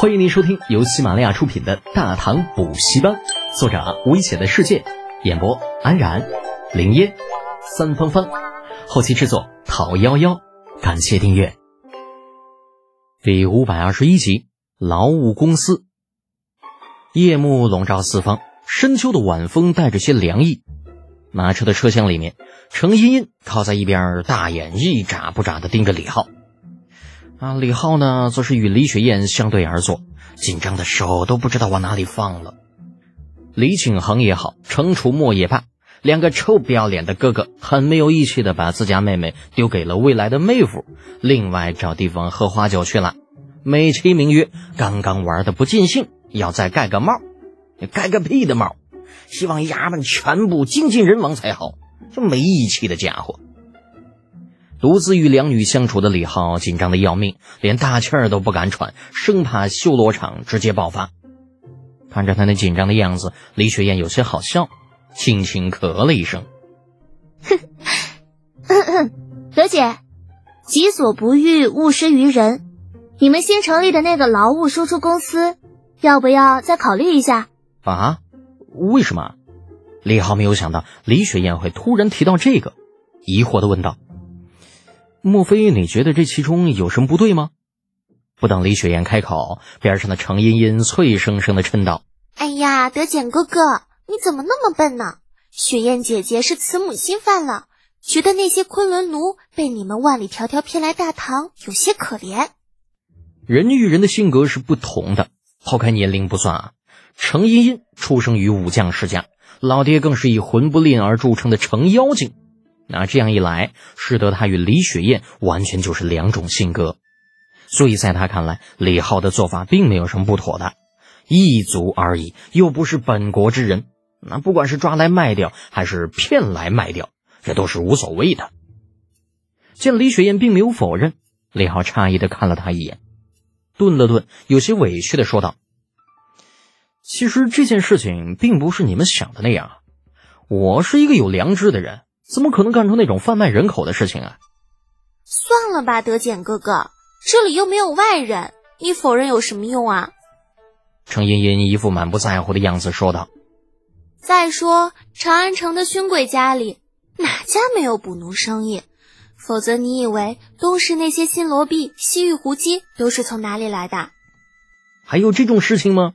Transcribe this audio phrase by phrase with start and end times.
[0.00, 3.14] 欢迎您收听由喜马拉雅出品的《大唐补习班》，
[3.58, 4.84] 作者危险的世界，
[5.24, 6.24] 演播安然、
[6.72, 7.16] 林烟、
[7.76, 8.28] 三芳芳，
[8.86, 10.40] 后期制作陶幺幺。
[10.80, 11.56] 感谢订阅。
[13.24, 14.46] 第五百二十一集，
[14.78, 15.82] 劳务公司。
[17.12, 18.38] 夜幕笼罩四方，
[18.68, 20.62] 深秋的晚风带着些凉意。
[21.32, 22.36] 马车的车厢里面，
[22.70, 26.28] 程茵茵靠在一边，大眼一眨不眨的盯着李浩。
[27.38, 30.00] 啊，李浩呢，则是与李雪燕相对而坐，
[30.34, 32.54] 紧张的手都不知道往哪里放了。
[33.54, 35.62] 李景恒也好，程楚墨也罢，
[36.02, 40.84] 两个臭不要脸的哥哥，很没有义气的把自家妹妹丢给了未来的妹夫，
[41.20, 43.14] 另外找地方喝花酒去了，
[43.62, 47.12] 美其名曰刚刚玩的不尽兴，要再盖个帽，
[47.92, 48.74] 盖个屁的帽！
[49.28, 51.74] 希望衙门全部精尽人亡才好，
[52.12, 53.38] 这没义气的家伙。
[54.80, 61.10] 独自与两女相处的李浩紧张的要命，连大气儿都不敢喘，生怕修罗场直接爆发。
[62.10, 64.68] 看着他那紧张的样子，李雪燕有些好笑，
[65.14, 66.44] 轻轻咳了一声
[68.66, 69.10] ：“哼，
[69.54, 69.96] 德姐，
[70.66, 72.64] 己所不欲，勿施于人。
[73.18, 75.56] 你们新成立的那个劳务输出公司，
[76.00, 77.48] 要不要再考虑一下？”
[77.82, 78.18] 啊？
[78.74, 79.34] 为什么？
[80.04, 82.74] 李浩没有想到李雪燕会突然提到这个，
[83.24, 83.96] 疑惑的问道。
[85.28, 87.50] 莫非你觉得这其中有什么不对吗？
[88.40, 92.02] 不等李雪燕开口，边上的程茵茵脆生生的嗔道
[92.36, 95.16] ：“哎呀，德简哥哥，你怎么那么笨呢？
[95.50, 97.64] 雪燕姐姐是慈母心犯了，
[98.00, 102.48] 觉得那些昆仑奴被你们万里迢迢骗来大唐，有些可怜。
[103.44, 105.30] 人与人的性格是不同的，
[105.64, 106.72] 抛开年龄不算啊。
[107.16, 109.26] 程茵茵出生于武将世家，
[109.58, 112.34] 老爹更是以魂不吝而著称的程妖精。”
[112.90, 116.96] 那这样一来，使得他与李雪燕完全就是两种性格，
[117.66, 120.72] 所以在他看来，李浩的做法并没有什么不妥的，
[121.28, 123.84] 异族而已，又不是本国之人，
[124.20, 127.10] 那不管是抓来卖掉，还是骗来卖掉，
[127.42, 128.50] 这都是无所谓的。
[129.74, 131.12] 见李雪燕并没有否认，
[131.52, 133.00] 李浩诧异的看了他一眼，
[133.76, 135.56] 顿了顿，有些委屈的说道
[137.04, 139.72] ：“其实这件事情并不是你们想的那样，
[140.48, 144.38] 我是一个有良知的人。”怎么可能干出那种贩卖人口的事情啊？
[145.24, 146.90] 算了吧，德简哥哥，
[147.26, 150.10] 这里又没有外人，你否认有什么用啊？
[151.06, 153.28] 程茵茵一副满不在乎的样子说道。
[154.20, 156.78] 再说长安城的勋贵家里，
[157.16, 158.82] 哪家没有捕奴生意？
[159.36, 164.10] 否则你以为东市那些新罗币、西域胡姬都是从哪里来的？
[165.06, 166.12] 还有这种事情吗？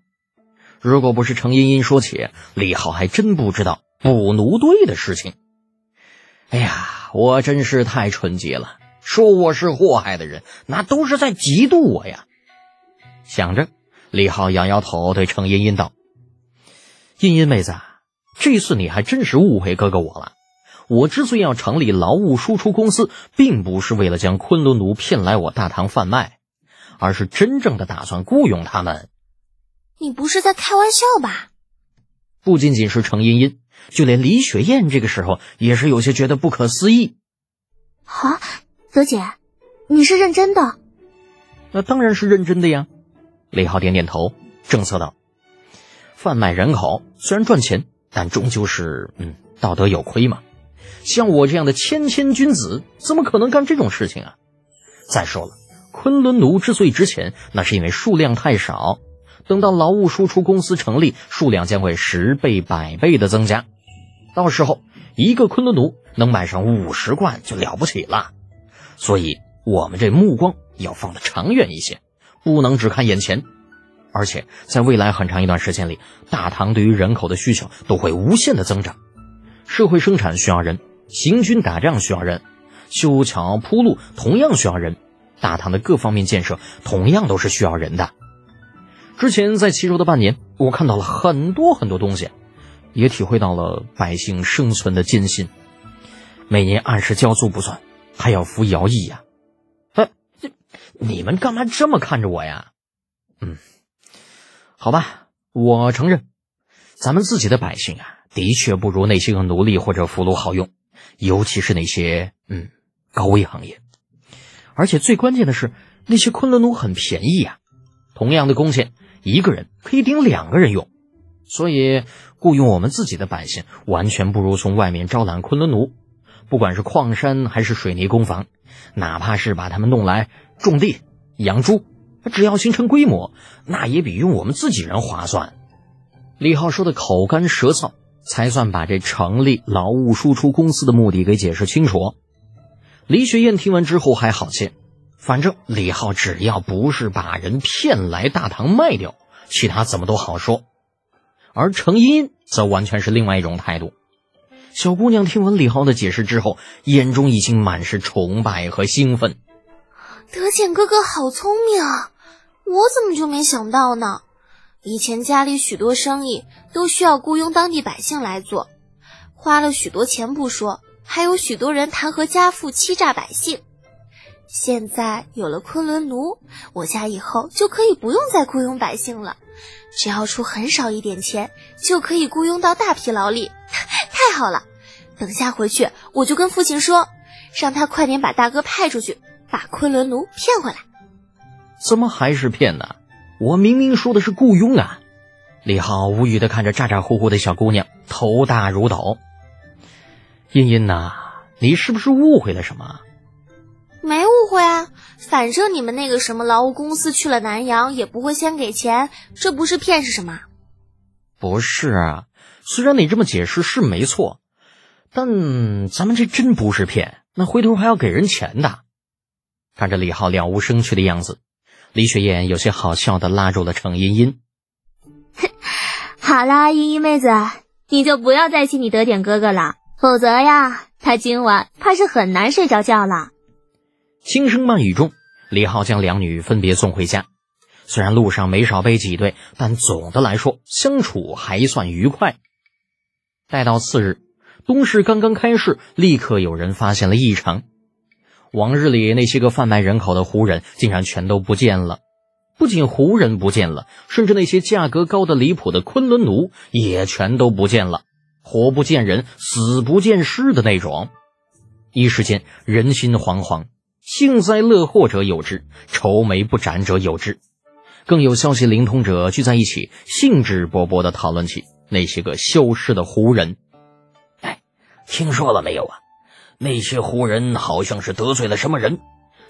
[0.79, 5.33] 如果不是程茵茵说起，李浩还真不知道捕奴队的事情。
[6.49, 8.77] 哎呀，我真是太纯洁了！
[9.01, 12.25] 说我是祸害的人，那都是在嫉妒我呀。
[13.25, 13.67] 想着，
[14.11, 15.91] 李浩摇摇头，对程茵茵道
[17.19, 17.75] ：“茵茵妹子，
[18.39, 20.33] 这次你还真是误会哥哥我了。
[20.87, 26.39] 我之所以要成立劳务输出公司，并不是为了将昆仑奴骗来我大唐贩卖，
[26.99, 29.09] 而是真正的打算雇佣他们。
[29.97, 31.49] 你不是在开玩笑吧？
[32.43, 37.15] 不仅仅是程茵茵。”就连李雪燕这个时候也是有些觉得不可思议。
[38.05, 38.39] 啊，
[38.89, 39.21] 泽姐，
[39.87, 40.77] 你是认真的？
[41.71, 42.87] 那当然是认真的呀。
[43.49, 44.33] 李浩点点头，
[44.67, 45.15] 正色道
[46.15, 50.39] ：“贩卖人口虽然赚钱，但终究是嗯道德有亏嘛。
[51.03, 54.35] 像我这样的谦谦君子，怎么可能干这种事情啊？
[55.09, 55.51] 再说了，
[55.91, 58.99] 昆仑奴之所以值钱，那是因为数量太少。
[59.47, 63.65] 等到劳务输出公司成立，数量将会十倍、百倍的增加。”
[64.35, 64.81] 到时候，
[65.15, 68.31] 一个昆仑奴能买上五十罐就了不起了，
[68.95, 71.99] 所以我们这目光要放得长远一些，
[72.43, 73.43] 不能只看眼前。
[74.11, 75.99] 而且在未来很长一段时间里，
[76.29, 78.95] 大唐对于人口的需求都会无限的增长，
[79.67, 82.41] 社会生产需要人，行军打仗需要人，
[82.89, 84.97] 修桥铺路同样需要人，
[85.41, 88.11] 大唐的各方面建设同样都是需要人的。
[89.17, 92.29] 之前在齐州的半年，我看到了很多很多东西。
[92.95, 95.49] 也体会到了百姓生存的艰辛，
[96.47, 97.81] 每年按时交租不算，
[98.15, 99.23] 还要服徭役呀！
[99.93, 100.51] 哎，这
[100.99, 102.73] 你们干嘛这么看着我呀？
[103.41, 103.57] 嗯，
[104.77, 106.27] 好吧，我承认，
[106.93, 110.69] 咱们自己的百姓啊，的确不如那些个奴隶或者俘虏好用，
[111.17, 112.69] 尤其是那些嗯
[113.11, 113.81] 高危行业。
[114.75, 115.71] 而且最关键的是，
[116.05, 117.57] 那些昆仑奴很便宜呀，
[118.13, 118.93] 同样的工钱，
[119.23, 120.87] 一个人可以顶两个人用，
[121.45, 122.03] 所以。
[122.43, 125.93] 雇佣我们自己的百姓，完全不如从外面招揽昆仑奴。
[126.49, 128.47] 不管是矿山还是水泥工坊，
[128.95, 130.27] 哪怕是把他们弄来
[130.59, 130.97] 种地、
[131.37, 131.85] 养猪，
[132.33, 133.31] 只要形成规模，
[133.65, 135.53] 那也比用我们自己人划算。
[136.37, 137.93] 李浩说的口干舌燥，
[138.29, 142.15] 才算把这成立劳务输出公司的目的给解释清楚。
[143.07, 144.73] 李雪燕听完之后还好些，
[145.25, 149.15] 反正李浩只要不是把人骗来大唐卖掉，
[149.47, 150.63] 其他怎么都好说。
[151.53, 153.93] 而程茵则完全是另外一种态度。
[154.73, 159.37] 小姑娘听闻李浩的解释之后，眼中已经满是崇拜和兴奋。
[160.29, 162.11] 德简哥哥好聪明啊！
[162.65, 164.23] 我怎么就没想到呢？
[164.81, 166.43] 以前家里许多生意
[166.73, 168.67] 都需要雇佣当地百姓来做，
[169.35, 173.61] 花了许多钱不说，还有许多人弹劾家父、欺诈百姓。
[174.53, 176.37] 现在有了昆仑奴，
[176.73, 179.35] 我家以后就可以不用再雇佣百姓了，
[179.97, 183.49] 只要出很少一点钱，就可以雇佣到大批劳力。
[184.13, 184.61] 太好了！
[185.17, 187.07] 等下回去我就跟父亲说，
[187.59, 189.17] 让他快点把大哥派出去，
[189.49, 190.77] 把昆仑奴骗回来。
[191.83, 192.97] 怎么还是骗呢？
[193.39, 194.99] 我明明说的是雇佣啊！
[195.63, 199.17] 李浩无语的看着咋咋呼呼的小姑娘，头大如斗。
[200.51, 201.11] 茵茵呐，
[201.57, 202.99] 你是不是误会了什么？
[204.53, 210.41] 会啊，反正你们那个什么劳务公司去了南阳也不会先给钱，这不是骗是什么？
[211.39, 212.25] 不是啊，
[212.61, 214.39] 虽然你这么解释是没错，
[215.11, 218.81] 但咱们这真不是骗，那回头还要给人钱的。
[219.75, 221.39] 看着李浩了无生趣的样子。
[221.91, 224.39] 李雪燕有些好笑的拉住了程茵茵。
[226.21, 227.27] 好啦，茵茵妹子，
[227.89, 233.29] 你就不要再气你德典哥哥了，否则呀，他今晚怕是很难睡着觉了。
[234.23, 235.11] 轻声慢语中，
[235.49, 237.25] 李浩将两女分别送回家。
[237.85, 242.37] 虽然路上没少被挤兑，但总的来说相处还算愉快。
[243.49, 244.21] 待到次日，
[244.65, 247.63] 东市刚刚开市，立刻有人发现了异常。
[248.53, 251.99] 往日里那些个贩卖人口的胡人竟然全都不见了，
[252.57, 258.03] 不仅胡人不见了，甚至那些价格高的离谱的昆仑奴也全都不见了，
[258.41, 261.09] 活不见人，死不见尸的那种。
[261.91, 263.65] 一时间人心惶惶，
[264.03, 267.39] 幸灾乐祸者有之，愁眉不展者有之，
[268.05, 273.55] 更有消息灵通者聚在一起，兴致勃勃地讨论起那些个消失的胡人。
[274.41, 274.59] 哎，
[275.07, 275.99] 听说了没有啊？
[276.57, 278.99] 那些胡人好像是得罪了什么人，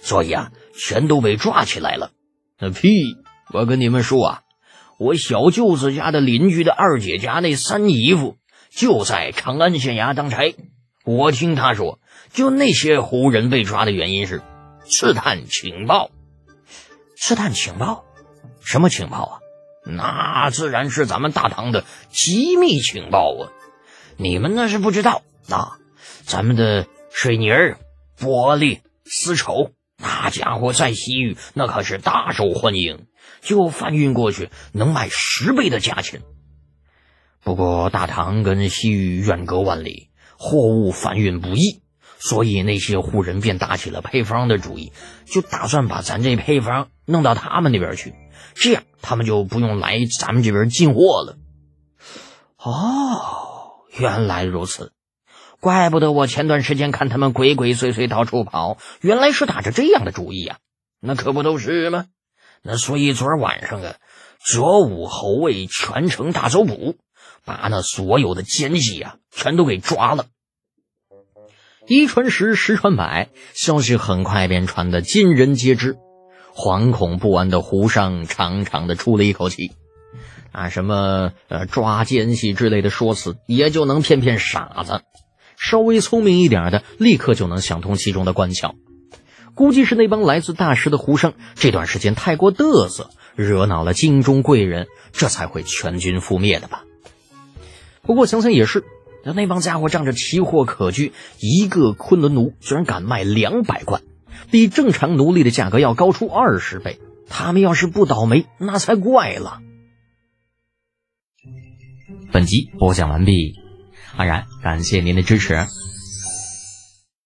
[0.01, 2.11] 所以啊，全都被抓起来了。
[2.59, 3.17] 那屁！
[3.51, 4.41] 我跟你们说啊，
[4.99, 8.37] 我小舅子家的邻居的二姐家那三姨夫
[8.69, 10.55] 就在长安县衙当差。
[11.03, 11.99] 我听他说，
[12.31, 14.41] 就那些胡人被抓的原因是
[14.85, 16.11] 刺探情报。
[17.15, 18.05] 刺探情报？
[18.61, 19.39] 什么情报啊？
[19.85, 23.51] 那自然是咱们大唐的机密情报啊！
[24.17, 25.77] 你们那是不知道啊，
[26.25, 26.87] 咱们的。
[27.15, 27.77] 水泥儿、
[28.17, 29.69] 玻璃、丝绸，
[29.99, 33.05] 那家伙在西域那可是大受欢迎，
[33.39, 36.23] 就贩运过去能卖十倍的价钱。
[37.43, 40.09] 不过大唐跟西域远隔万里，
[40.43, 41.81] 货物贩运不易，
[42.19, 44.91] 所以那些胡人便打起了配方的主意，
[45.25, 48.13] 就打算把咱这配方弄到他们那边去，
[48.53, 51.37] 这样他们就不用来咱们这边进货了。
[52.57, 54.91] 哦，原来如此。
[55.61, 60.57] 怪不得我前段时间看他们鬼鬼祟祟到处跑，原来是打着这样的主意呀！
[60.99, 62.07] 那可不都是吗？
[62.61, 63.95] 那所以昨晚上啊，
[64.43, 66.97] 左武侯卫全城大搜捕，
[67.45, 70.25] 把那所有的奸细啊全都给抓了。
[71.85, 75.97] 一传十，十传百，消息很快便传得尽人皆知。
[76.55, 79.71] 惶恐不安的胡商长长的出了一口气。
[80.53, 85.01] 啊，什么呃抓奸细之类的说辞，也就能骗骗傻子。
[85.57, 88.75] 稍微聪明一点的，立刻就能想通其中的关窍。
[89.53, 96.83] 估计是那帮来自大师的胡生这段时间太过嘚瑟，惹恼了京中贵人，这才会全军覆灭的吧。
[98.03, 98.83] 不过想想也是，
[99.23, 104.01] 那那帮家伙仗着奇货可居，一个昆仑奴居然敢卖两百贯，
[104.51, 106.99] 比正常奴隶的价格要高出二十倍。
[107.29, 109.61] 他们要是不倒霉，那才怪了。
[112.31, 113.55] 本集播讲完毕。
[114.15, 115.65] 安然，感谢您的支持。